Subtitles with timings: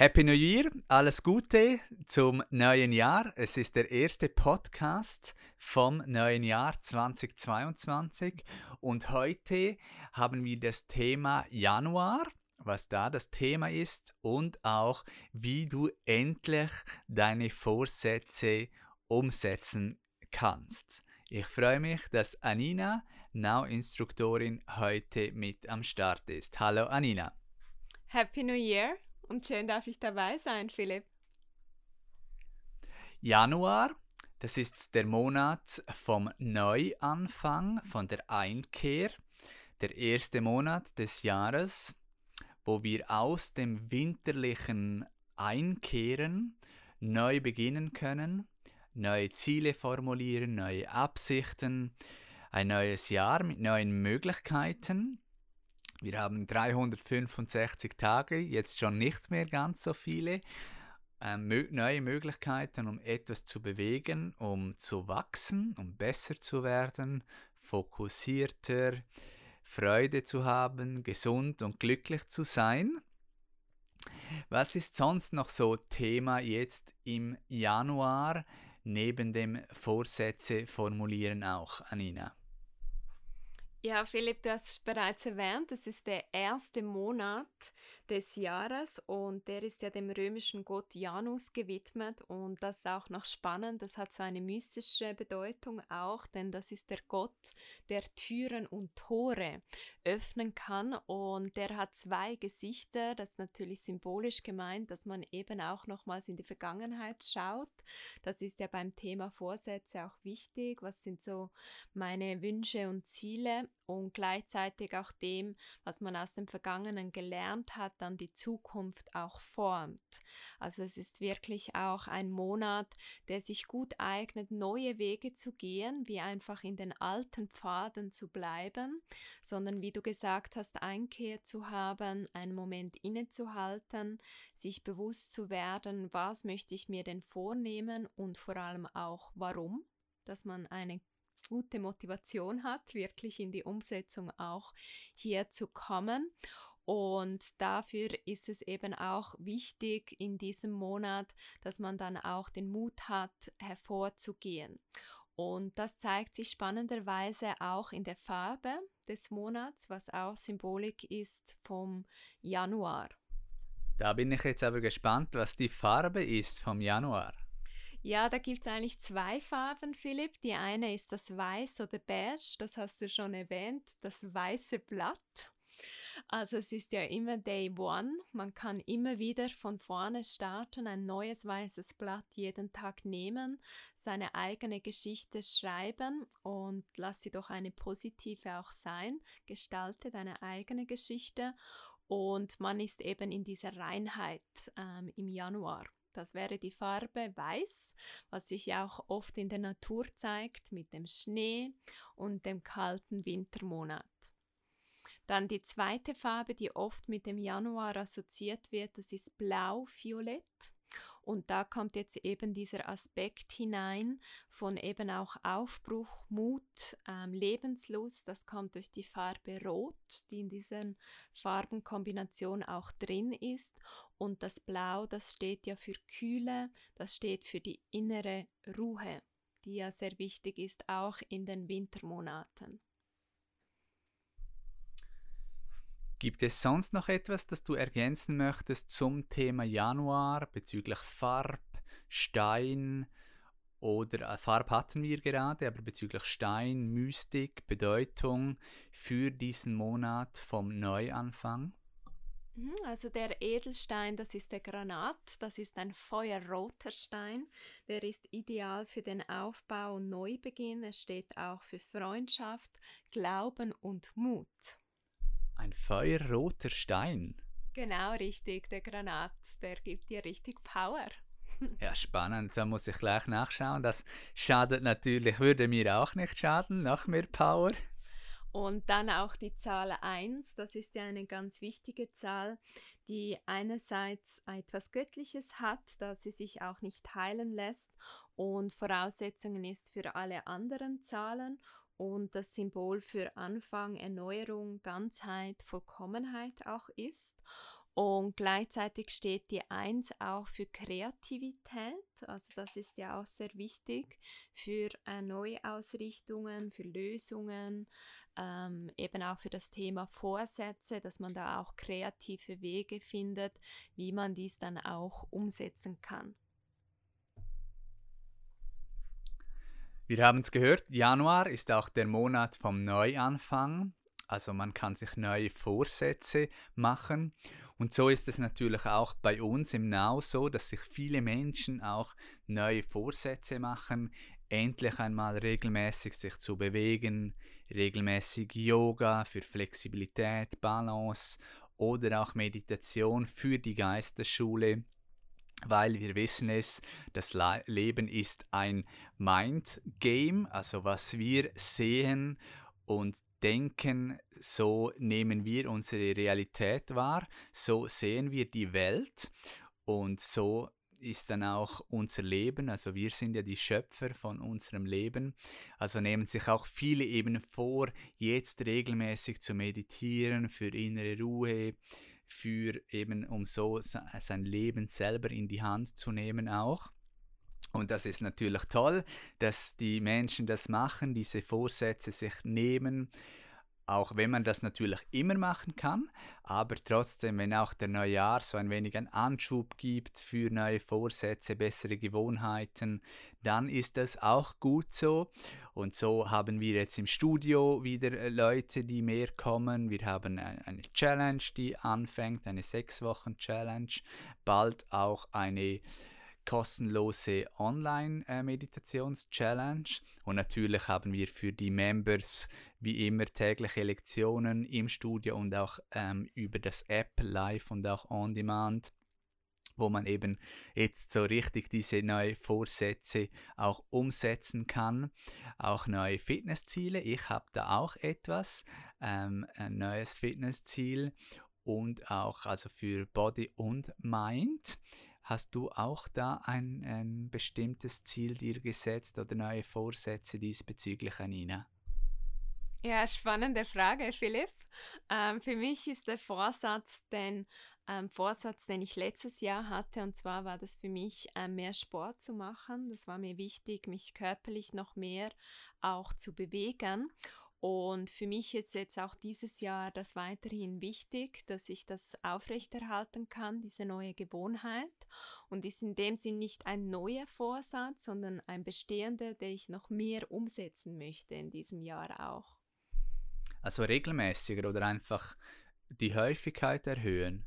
[0.00, 3.34] Happy New Year, alles Gute zum neuen Jahr.
[3.36, 8.42] Es ist der erste Podcast vom neuen Jahr 2022
[8.80, 9.76] und heute
[10.14, 16.70] haben wir das Thema Januar, was da das Thema ist und auch wie du endlich
[17.06, 18.68] deine Vorsätze
[19.06, 21.04] umsetzen kannst.
[21.28, 26.58] Ich freue mich, dass Anina, Now-Instruktorin, heute mit am Start ist.
[26.58, 27.34] Hallo Anina.
[28.06, 28.96] Happy New Year
[29.30, 31.04] und schön darf ich dabei sein, Philipp.
[33.20, 33.94] Januar,
[34.40, 39.10] das ist der Monat vom Neuanfang, von der Einkehr,
[39.80, 41.96] der erste Monat des Jahres,
[42.64, 46.56] wo wir aus dem winterlichen Einkehren
[46.98, 48.48] neu beginnen können,
[48.94, 51.94] neue Ziele formulieren, neue Absichten,
[52.50, 55.18] ein neues Jahr mit neuen Möglichkeiten.
[56.02, 60.40] Wir haben 365 Tage, jetzt schon nicht mehr ganz so viele,
[61.20, 67.22] ähm, neue Möglichkeiten, um etwas zu bewegen, um zu wachsen, um besser zu werden,
[67.54, 68.94] fokussierter,
[69.62, 73.02] Freude zu haben, gesund und glücklich zu sein.
[74.48, 78.46] Was ist sonst noch so Thema jetzt im Januar
[78.84, 82.34] neben dem Vorsätze formulieren auch, Anina?
[83.82, 87.46] Ja, Philipp, du hast es bereits erwähnt, es ist der erste Monat
[88.10, 93.08] des Jahres und der ist ja dem römischen Gott Janus gewidmet und das ist auch
[93.08, 97.32] noch spannend, das hat so eine mystische Bedeutung auch, denn das ist der Gott,
[97.88, 99.62] der Türen und Tore
[100.04, 105.62] öffnen kann und der hat zwei Gesichter, das ist natürlich symbolisch gemeint, dass man eben
[105.62, 107.70] auch nochmals in die Vergangenheit schaut.
[108.22, 111.48] Das ist ja beim Thema Vorsätze auch wichtig, was sind so
[111.94, 117.92] meine Wünsche und Ziele und gleichzeitig auch dem, was man aus dem Vergangenen gelernt hat,
[117.98, 120.20] dann die Zukunft auch formt.
[120.58, 122.86] Also es ist wirklich auch ein Monat,
[123.28, 128.28] der sich gut eignet, neue Wege zu gehen, wie einfach in den alten Pfaden zu
[128.28, 129.02] bleiben,
[129.42, 134.20] sondern wie du gesagt hast, Einkehr zu haben, einen Moment innezuhalten,
[134.54, 139.84] sich bewusst zu werden, was möchte ich mir denn vornehmen und vor allem auch warum
[140.26, 141.00] dass man eine
[141.50, 144.72] gute Motivation hat, wirklich in die Umsetzung auch
[145.14, 146.30] hier zu kommen.
[146.84, 152.70] Und dafür ist es eben auch wichtig in diesem Monat, dass man dann auch den
[152.70, 154.78] Mut hat, hervorzugehen.
[155.34, 158.78] Und das zeigt sich spannenderweise auch in der Farbe
[159.08, 162.06] des Monats, was auch Symbolik ist vom
[162.42, 163.08] Januar.
[163.98, 167.34] Da bin ich jetzt aber gespannt, was die Farbe ist vom Januar.
[168.02, 170.40] Ja, da gibt es eigentlich zwei Farben, Philipp.
[170.40, 175.52] Die eine ist das Weiß oder Beige, das hast du schon erwähnt, das weiße Blatt.
[176.28, 178.16] Also es ist ja immer Day One.
[178.32, 183.60] Man kann immer wieder von vorne starten, ein neues weißes Blatt jeden Tag nehmen,
[183.96, 189.20] seine eigene Geschichte schreiben und lass sie doch eine positive auch sein.
[189.44, 191.54] Gestalte deine eigene Geschichte
[192.06, 194.40] und man ist eben in dieser Reinheit
[194.78, 195.84] ähm, im Januar.
[196.12, 197.94] Das wäre die Farbe Weiß,
[198.30, 201.72] was sich ja auch oft in der Natur zeigt mit dem Schnee
[202.16, 204.04] und dem kalten Wintermonat.
[205.26, 210.72] Dann die zweite Farbe, die oft mit dem Januar assoziiert wird, das ist Blau-Violett.
[211.22, 218.26] Und da kommt jetzt eben dieser Aspekt hinein von eben auch Aufbruch, Mut, ähm, Lebenslust.
[218.26, 219.94] Das kommt durch die Farbe Rot,
[220.30, 220.82] die in dieser
[221.32, 223.74] Farbenkombination auch drin ist.
[224.18, 228.46] Und das Blau, das steht ja für Kühle, das steht für die innere
[228.76, 229.22] Ruhe,
[229.64, 232.80] die ja sehr wichtig ist, auch in den Wintermonaten.
[236.20, 241.62] Gibt es sonst noch etwas, das du ergänzen möchtest zum Thema Januar bezüglich Farb,
[242.08, 243.06] Stein
[243.80, 248.58] oder äh, Farb hatten wir gerade, aber bezüglich Stein, Mystik, Bedeutung
[248.92, 251.72] für diesen Monat vom Neuanfang?
[252.54, 257.46] Mhm, also der Edelstein, das ist der Granat, das ist ein feuerroter Stein,
[257.88, 262.70] der ist ideal für den Aufbau und Neubeginn, er steht auch für Freundschaft,
[263.10, 264.79] Glauben und Mut.
[265.60, 267.34] Ein feuerroter Stein.
[267.74, 269.30] Genau richtig, der Granat,
[269.60, 271.06] der gibt dir richtig Power.
[271.82, 272.56] Ja, spannend.
[272.56, 273.82] Da muss ich gleich nachschauen.
[273.82, 277.72] Das schadet natürlich, würde mir auch nicht schaden, noch mehr Power.
[278.52, 282.56] Und dann auch die Zahl 1, das ist ja eine ganz wichtige Zahl,
[283.06, 287.90] die einerseits etwas Göttliches hat, dass sie sich auch nicht teilen lässt
[288.34, 291.60] und Voraussetzungen ist für alle anderen Zahlen
[292.00, 297.36] und das Symbol für Anfang, Erneuerung, Ganzheit, Vollkommenheit auch ist.
[297.92, 302.02] Und gleichzeitig steht die Eins auch für Kreativität.
[302.26, 304.18] Also das ist ja auch sehr wichtig
[304.54, 307.86] für äh, Neuausrichtungen, für Lösungen,
[308.38, 313.60] ähm, eben auch für das Thema Vorsätze, dass man da auch kreative Wege findet,
[313.94, 316.34] wie man dies dann auch umsetzen kann.
[320.10, 323.92] Wir haben es gehört, Januar ist auch der Monat vom Neuanfang.
[324.26, 327.32] Also man kann sich neue Vorsätze machen.
[327.78, 331.80] Und so ist es natürlich auch bei uns im Now so, dass sich viele Menschen
[331.80, 332.16] auch
[332.48, 334.12] neue Vorsätze machen,
[334.48, 337.36] endlich einmal regelmäßig sich zu bewegen,
[337.72, 341.38] regelmäßig Yoga für Flexibilität, Balance
[341.76, 344.82] oder auch Meditation für die Geisterschule
[345.66, 347.36] weil wir wissen es, das
[347.66, 348.84] Leben ist ein
[349.18, 352.38] Mind Game, also was wir sehen
[352.86, 359.30] und denken, so nehmen wir unsere Realität wahr, so sehen wir die Welt
[359.84, 360.68] und so
[361.00, 365.34] ist dann auch unser Leben, also wir sind ja die Schöpfer von unserem Leben,
[365.78, 371.74] also nehmen sich auch viele eben vor, jetzt regelmäßig zu meditieren für innere Ruhe,
[372.32, 376.92] für eben, um so sein Leben selber in die Hand zu nehmen auch.
[377.72, 379.04] Und das ist natürlich toll,
[379.38, 383.10] dass die Menschen das machen, diese Vorsätze sich nehmen,
[383.90, 386.08] auch wenn man das natürlich immer machen kann,
[386.44, 391.56] aber trotzdem, wenn auch der Neujahr so ein wenig einen Anschub gibt für neue Vorsätze,
[391.56, 393.02] bessere Gewohnheiten,
[393.42, 395.32] dann ist das auch gut so.
[395.74, 399.90] Und so haben wir jetzt im Studio wieder äh, Leute, die mehr kommen.
[399.90, 403.90] Wir haben eine Challenge, die anfängt, eine sechs Wochen Challenge,
[404.44, 405.80] bald auch eine
[406.44, 409.88] kostenlose Online-Meditations-Challenge.
[410.24, 412.48] Und natürlich haben wir für die Members
[412.80, 418.10] wie immer tägliche Lektionen im Studio und auch ähm, über das App live und auch
[418.10, 418.92] on demand
[419.80, 420.38] wo man eben
[420.74, 425.10] jetzt so richtig diese neuen Vorsätze auch umsetzen kann.
[425.58, 427.00] Auch neue Fitnessziele.
[427.00, 428.64] Ich habe da auch etwas,
[429.00, 431.12] ähm, ein neues Fitnessziel
[431.64, 434.78] und auch also für Body und Mind.
[435.22, 441.66] Hast du auch da ein, ein bestimmtes Ziel dir gesetzt oder neue Vorsätze diesbezüglich, Anina?
[442.82, 444.48] Ja, spannende Frage, Philipp.
[445.10, 447.46] Ähm, für mich ist der Vorsatz, den
[447.86, 451.74] ähm, Vorsatz, den ich letztes Jahr hatte, und zwar war das für mich, äh, mehr
[451.74, 452.88] Sport zu machen.
[452.88, 455.30] Das war mir wichtig, mich körperlich noch mehr
[455.82, 457.10] auch zu bewegen.
[457.60, 463.28] Und für mich ist jetzt auch dieses Jahr das weiterhin wichtig, dass ich das aufrechterhalten
[463.28, 465.06] kann, diese neue Gewohnheit.
[465.50, 469.90] Und ist in dem Sinn nicht ein neuer Vorsatz, sondern ein bestehender, der ich noch
[469.90, 472.59] mehr umsetzen möchte in diesem Jahr auch.
[473.62, 475.36] Also regelmäßiger oder einfach
[475.88, 477.46] die Häufigkeit erhöhen?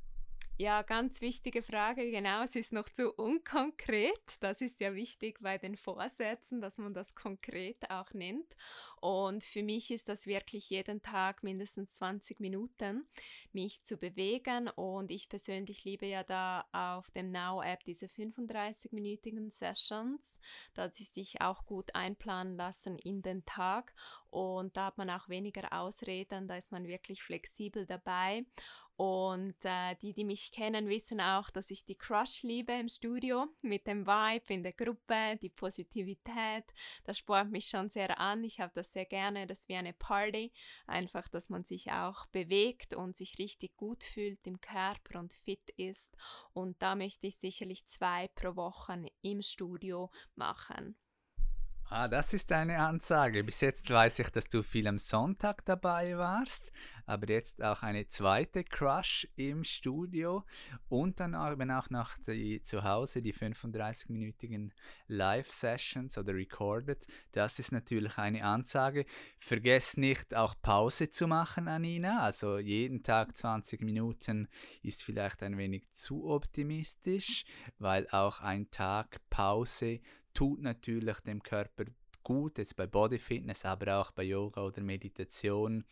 [0.57, 2.11] Ja, ganz wichtige Frage.
[2.11, 4.38] Genau, es ist noch zu unkonkret.
[4.39, 8.56] Das ist ja wichtig bei den Vorsätzen, dass man das konkret auch nennt.
[9.01, 13.07] Und für mich ist das wirklich jeden Tag mindestens 20 Minuten,
[13.51, 14.69] mich zu bewegen.
[14.69, 20.39] Und ich persönlich liebe ja da auf dem Now-App diese 35-minütigen Sessions,
[20.75, 23.95] dass sie sich auch gut einplanen lassen in den Tag.
[24.30, 28.45] Und da hat man auch weniger Ausreden, da ist man wirklich flexibel dabei.
[28.95, 33.47] Und äh, die, die mich kennen, wissen auch, dass ich die Crush liebe im Studio
[33.62, 36.66] mit dem Vibe in der Gruppe, die Positivität.
[37.04, 38.44] Das spornt mich schon sehr an.
[38.44, 39.47] Ich habe das sehr gerne.
[39.47, 40.52] Das ist wie eine Party.
[40.85, 45.71] Einfach, dass man sich auch bewegt und sich richtig gut fühlt im Körper und fit
[45.76, 46.16] ist.
[46.54, 50.95] Und da möchte ich sicherlich zwei pro Woche im Studio machen.
[51.95, 53.44] Ah, das ist eine Ansage.
[53.44, 56.71] Bis jetzt weiß ich, dass du viel am Sonntag dabei warst,
[57.06, 60.44] aber jetzt auch eine zweite Crush im Studio
[60.90, 64.71] und dann eben auch noch die, zu Hause die 35-minütigen
[65.06, 67.06] Live-Sessions oder Recorded.
[67.31, 69.06] Das ist natürlich eine Ansage.
[69.38, 72.21] Vergesst nicht auch Pause zu machen, Anina.
[72.23, 74.47] Also jeden Tag 20 Minuten
[74.81, 77.45] ist vielleicht ein wenig zu optimistisch,
[77.78, 80.00] weil auch ein Tag Pause
[80.33, 81.85] tut natürlich dem Körper
[82.23, 85.83] gut, jetzt bei Body Fitness, aber auch bei Yoga oder Meditation,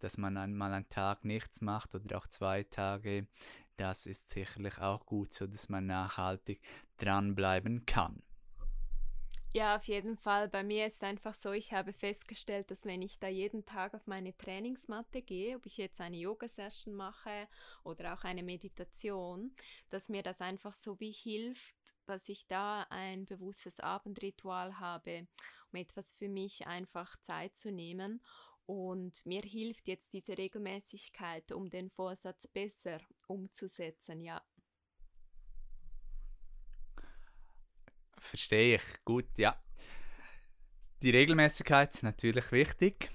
[0.00, 3.26] dass man einmal einen Tag nichts macht oder auch zwei Tage,
[3.76, 6.60] das ist sicherlich auch gut, so dass man nachhaltig
[6.98, 8.22] dranbleiben kann.
[9.52, 10.48] Ja, auf jeden Fall.
[10.48, 13.94] Bei mir ist es einfach so, ich habe festgestellt, dass wenn ich da jeden Tag
[13.94, 17.48] auf meine Trainingsmatte gehe, ob ich jetzt eine Yoga-Session mache
[17.82, 19.54] oder auch eine Meditation,
[19.88, 21.74] dass mir das einfach so wie hilft,
[22.06, 25.26] dass ich da ein bewusstes Abendritual habe,
[25.72, 28.22] um etwas für mich einfach Zeit zu nehmen.
[28.66, 34.42] Und mir hilft jetzt diese Regelmäßigkeit, um den Vorsatz besser umzusetzen, ja.
[38.18, 39.04] Verstehe ich.
[39.04, 39.62] Gut, ja.
[41.02, 43.10] Die Regelmäßigkeit ist natürlich wichtig.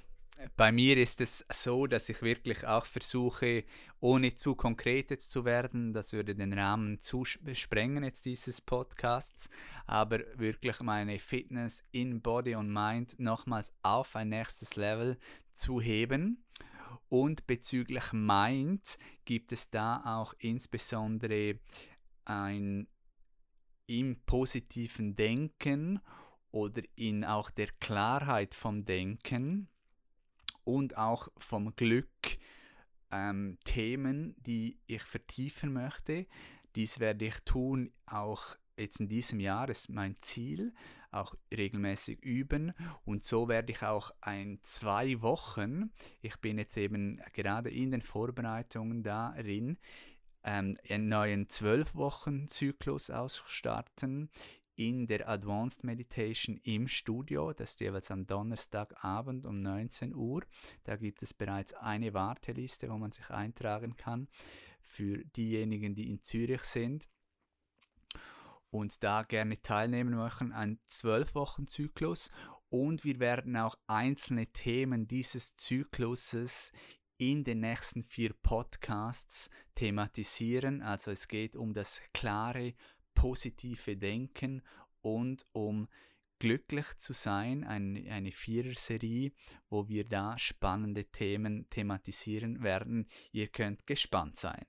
[0.58, 3.64] Bei mir ist es so, dass ich wirklich auch versuche,
[4.00, 9.50] ohne zu konkret jetzt zu werden, das würde den Rahmen zu sprengen jetzt dieses Podcasts,
[9.86, 15.18] aber wirklich meine Fitness in Body und Mind nochmals auf ein nächstes Level
[15.52, 16.44] zu heben.
[17.10, 21.60] Und bezüglich Mind gibt es da auch insbesondere
[22.26, 22.88] ein
[23.86, 26.00] im positiven Denken
[26.52, 29.68] oder in auch der Klarheit vom Denken
[30.64, 32.38] und auch vom Glück
[33.12, 36.26] ähm, Themen, die ich vertiefen möchte.
[36.76, 40.74] Dies werde ich tun, auch jetzt in diesem Jahr ist mein Ziel,
[41.12, 45.92] auch regelmäßig üben und so werde ich auch ein zwei Wochen,
[46.22, 49.78] ich bin jetzt eben gerade in den Vorbereitungen darin,
[50.44, 54.30] ähm, einen neuen 12-Wochen-Zyklus ausstarten
[54.76, 57.54] in der Advanced Meditation im Studio.
[57.54, 60.44] Das ist jeweils am Donnerstagabend um 19 Uhr.
[60.84, 64.28] Da gibt es bereits eine Warteliste, wo man sich eintragen kann
[64.82, 67.08] für diejenigen, die in Zürich sind
[68.70, 70.52] und da gerne teilnehmen möchten.
[70.52, 72.32] Ein 12-Wochen-Zyklus
[72.70, 76.72] und wir werden auch einzelne Themen dieses Zykluses
[77.18, 80.82] in den nächsten vier Podcasts thematisieren.
[80.82, 82.74] Also es geht um das klare,
[83.14, 84.62] positive Denken
[85.02, 85.88] und um
[86.40, 89.32] glücklich zu sein, eine, eine Vierer-Serie,
[89.70, 93.08] wo wir da spannende Themen thematisieren werden.
[93.32, 94.66] Ihr könnt gespannt sein.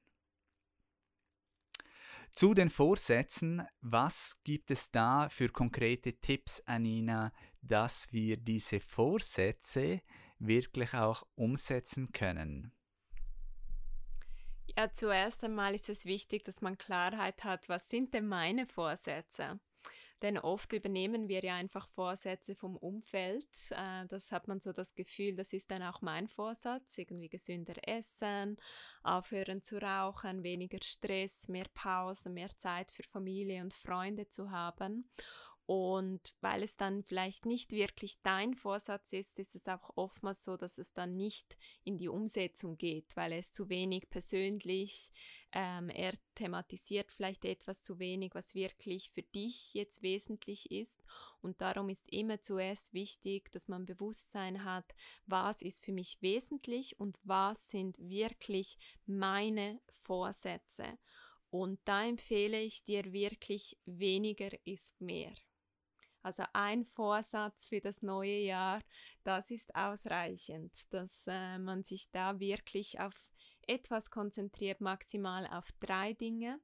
[2.30, 10.02] Zu den Vorsätzen, was gibt es da für konkrete Tipps, Anina, dass wir diese Vorsätze
[10.38, 12.72] wirklich auch umsetzen können?
[14.66, 19.60] Ja, zuerst einmal ist es wichtig, dass man Klarheit hat, was sind denn meine Vorsätze?
[20.22, 23.44] Denn oft übernehmen wir ja einfach Vorsätze vom Umfeld.
[23.70, 27.74] Äh, das hat man so das Gefühl, das ist dann auch mein Vorsatz, irgendwie gesünder
[27.82, 28.56] essen,
[29.02, 35.10] aufhören zu rauchen, weniger Stress, mehr Pause, mehr Zeit für Familie und Freunde zu haben.
[35.74, 40.58] Und weil es dann vielleicht nicht wirklich dein Vorsatz ist, ist es auch oftmals so,
[40.58, 45.10] dass es dann nicht in die Umsetzung geht, weil es zu wenig persönlich,
[45.50, 51.02] ähm, er thematisiert vielleicht etwas zu wenig, was wirklich für dich jetzt wesentlich ist.
[51.40, 57.00] Und darum ist immer zuerst wichtig, dass man Bewusstsein hat, was ist für mich wesentlich
[57.00, 58.76] und was sind wirklich
[59.06, 60.98] meine Vorsätze.
[61.48, 65.32] Und da empfehle ich dir wirklich, weniger ist mehr.
[66.22, 68.80] Also ein Vorsatz für das neue Jahr,
[69.24, 73.14] das ist ausreichend, dass äh, man sich da wirklich auf
[73.66, 76.60] etwas konzentriert, maximal auf drei Dinge,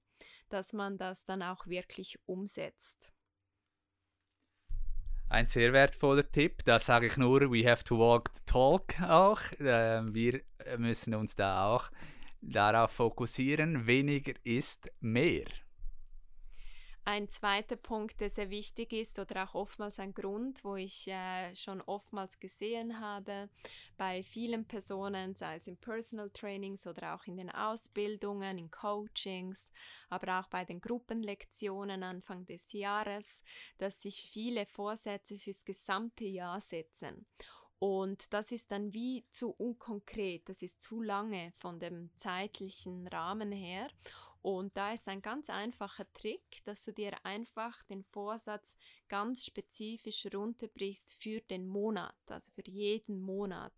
[0.49, 3.13] dass man das dann auch wirklich umsetzt.
[5.29, 9.43] Ein sehr wertvoller Tipp, da sage ich nur, we have to walk the talk auch.
[9.61, 10.41] Äh, wir
[10.79, 11.91] müssen uns da auch
[12.41, 15.45] darauf fokussieren, weniger ist mehr.
[17.11, 21.55] Ein zweiter Punkt, der sehr wichtig ist oder auch oftmals ein Grund, wo ich äh,
[21.55, 23.49] schon oftmals gesehen habe
[23.97, 29.71] bei vielen Personen, sei es in Personal Trainings oder auch in den Ausbildungen, in Coachings,
[30.11, 33.43] aber auch bei den Gruppenlektionen Anfang des Jahres,
[33.79, 37.25] dass sich viele Vorsätze fürs gesamte Jahr setzen.
[37.79, 43.53] Und das ist dann wie zu unkonkret, das ist zu lange von dem zeitlichen Rahmen
[43.53, 43.89] her.
[44.41, 48.77] Und da ist ein ganz einfacher Trick, dass du dir einfach den Vorsatz
[49.09, 53.73] ganz spezifisch runterbrichst für den Monat, also für jeden Monat.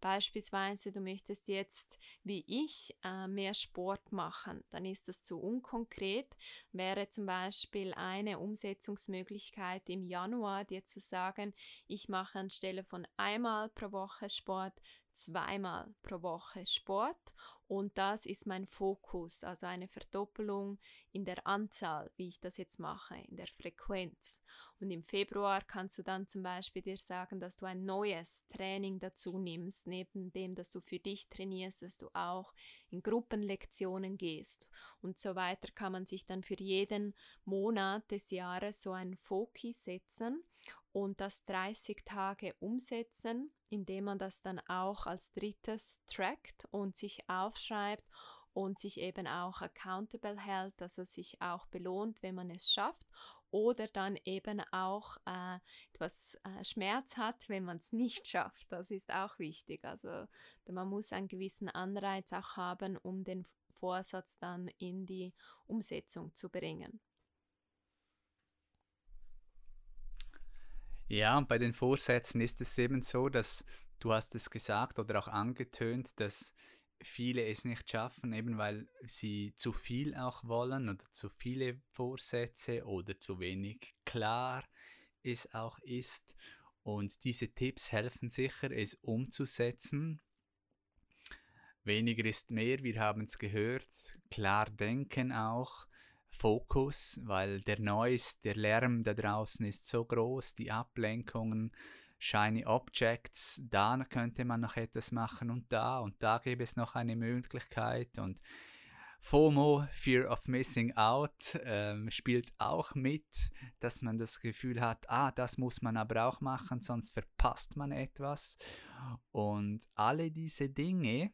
[0.00, 6.34] Beispielsweise, du möchtest jetzt, wie ich, äh, mehr Sport machen, dann ist das zu unkonkret.
[6.72, 11.52] Wäre zum Beispiel eine Umsetzungsmöglichkeit im Januar, dir zu sagen,
[11.88, 14.80] ich mache anstelle von einmal pro Woche Sport
[15.16, 17.34] zweimal pro Woche Sport
[17.68, 20.78] und das ist mein Fokus, also eine Verdoppelung
[21.12, 24.40] in der Anzahl, wie ich das jetzt mache, in der Frequenz.
[24.78, 29.00] Und im Februar kannst du dann zum Beispiel dir sagen, dass du ein neues Training
[29.00, 32.52] dazu nimmst, neben dem, dass du für dich trainierst, dass du auch
[32.90, 34.68] in Gruppenlektionen gehst.
[35.00, 39.84] Und so weiter kann man sich dann für jeden Monat des Jahres so einen Fokus
[39.84, 40.44] setzen
[40.92, 47.28] und das 30 Tage umsetzen, indem man das dann auch als drittes trackt und sich
[47.56, 48.04] aufschreibt
[48.52, 53.06] und sich eben auch accountable hält, also sich auch belohnt, wenn man es schafft
[53.50, 55.58] oder dann eben auch äh,
[55.92, 58.70] etwas äh, Schmerz hat, wenn man es nicht schafft.
[58.70, 59.84] Das ist auch wichtig.
[59.84, 60.26] Also
[60.68, 65.32] man muss einen gewissen Anreiz auch haben, um den Vorsatz dann in die
[65.66, 67.00] Umsetzung zu bringen.
[71.08, 73.64] Ja, und bei den Vorsätzen ist es eben so, dass
[74.00, 76.52] du hast es gesagt oder auch angetönt, dass
[77.02, 82.84] viele es nicht schaffen, eben weil sie zu viel auch wollen oder zu viele Vorsätze
[82.84, 84.64] oder zu wenig klar
[85.22, 86.36] es auch ist.
[86.82, 90.20] Und diese Tipps helfen sicher, es umzusetzen.
[91.82, 94.18] Weniger ist mehr, wir haben es gehört.
[94.30, 95.86] Klar denken auch.
[96.30, 101.72] Fokus, weil der Noise, der Lärm da draußen ist so groß, die Ablenkungen,
[102.18, 106.94] Shiny Objects, da könnte man noch etwas machen und da und da gäbe es noch
[106.94, 108.40] eine Möglichkeit und
[109.20, 115.32] FOMO, Fear of Missing Out, ähm, spielt auch mit, dass man das Gefühl hat, ah,
[115.32, 118.56] das muss man aber auch machen, sonst verpasst man etwas.
[119.32, 121.32] Und alle diese Dinge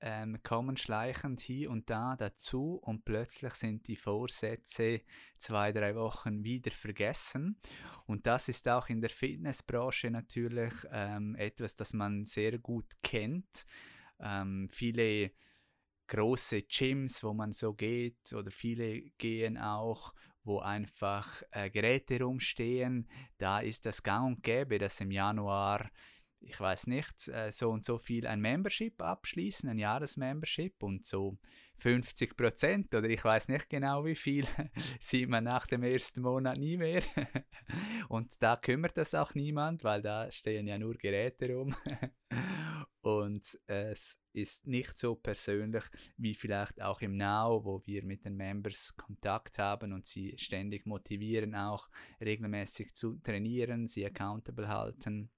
[0.00, 5.00] ähm, kommen schleichend hier und da dazu und plötzlich sind die Vorsätze
[5.38, 7.60] zwei, drei Wochen wieder vergessen.
[8.06, 13.64] Und das ist auch in der Fitnessbranche natürlich ähm, etwas, das man sehr gut kennt.
[14.20, 15.32] Ähm, viele
[16.06, 23.08] große Gyms, wo man so geht, oder viele gehen auch, wo einfach äh, Geräte rumstehen.
[23.36, 25.90] Da ist das gang und gäbe, dass im Januar
[26.40, 31.38] ich weiß nicht, äh, so und so viel ein Membership abschließen, ein Jahresmembership und so
[31.76, 34.46] 50 Prozent oder ich weiß nicht genau wie viel
[35.00, 37.02] sieht man nach dem ersten Monat nie mehr.
[38.08, 41.74] und da kümmert das auch niemand, weil da stehen ja nur Geräte rum.
[43.00, 45.84] und es ist nicht so persönlich
[46.16, 50.86] wie vielleicht auch im Now, wo wir mit den Members Kontakt haben und sie ständig
[50.86, 51.88] motivieren, auch
[52.20, 55.30] regelmäßig zu trainieren, sie accountable halten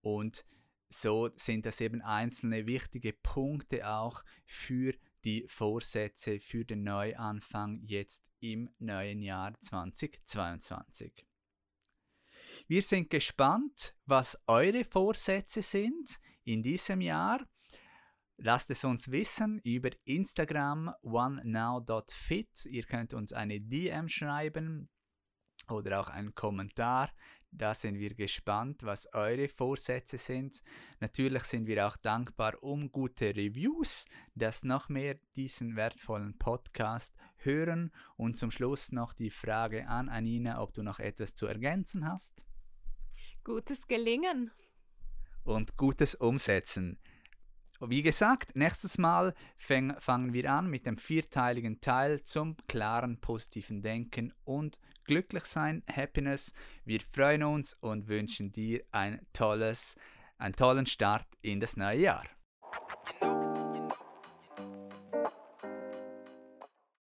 [0.00, 0.44] und
[0.88, 8.30] so sind das eben einzelne wichtige Punkte auch für die Vorsätze für den Neuanfang jetzt
[8.40, 11.26] im neuen Jahr 2022.
[12.66, 17.46] Wir sind gespannt, was eure Vorsätze sind in diesem Jahr.
[18.36, 22.64] Lasst es uns wissen über Instagram onenow.fit.
[22.66, 24.88] Ihr könnt uns eine DM schreiben
[25.68, 27.12] oder auch einen Kommentar.
[27.52, 30.62] Da sind wir gespannt, was eure Vorsätze sind.
[31.00, 37.90] Natürlich sind wir auch dankbar um gute Reviews, dass noch mehr diesen wertvollen Podcast hören.
[38.16, 42.44] Und zum Schluss noch die Frage an Anina, ob du noch etwas zu ergänzen hast.
[43.42, 44.52] Gutes Gelingen.
[45.42, 47.00] Und gutes Umsetzen.
[47.80, 53.80] Wie gesagt, nächstes Mal fang, fangen wir an mit dem vierteiligen Teil zum klaren positiven
[53.80, 54.78] Denken und
[55.10, 56.54] glücklich sein, Happiness.
[56.84, 59.96] Wir freuen uns und wünschen dir ein tolles,
[60.38, 62.24] einen tollen Start in das neue Jahr.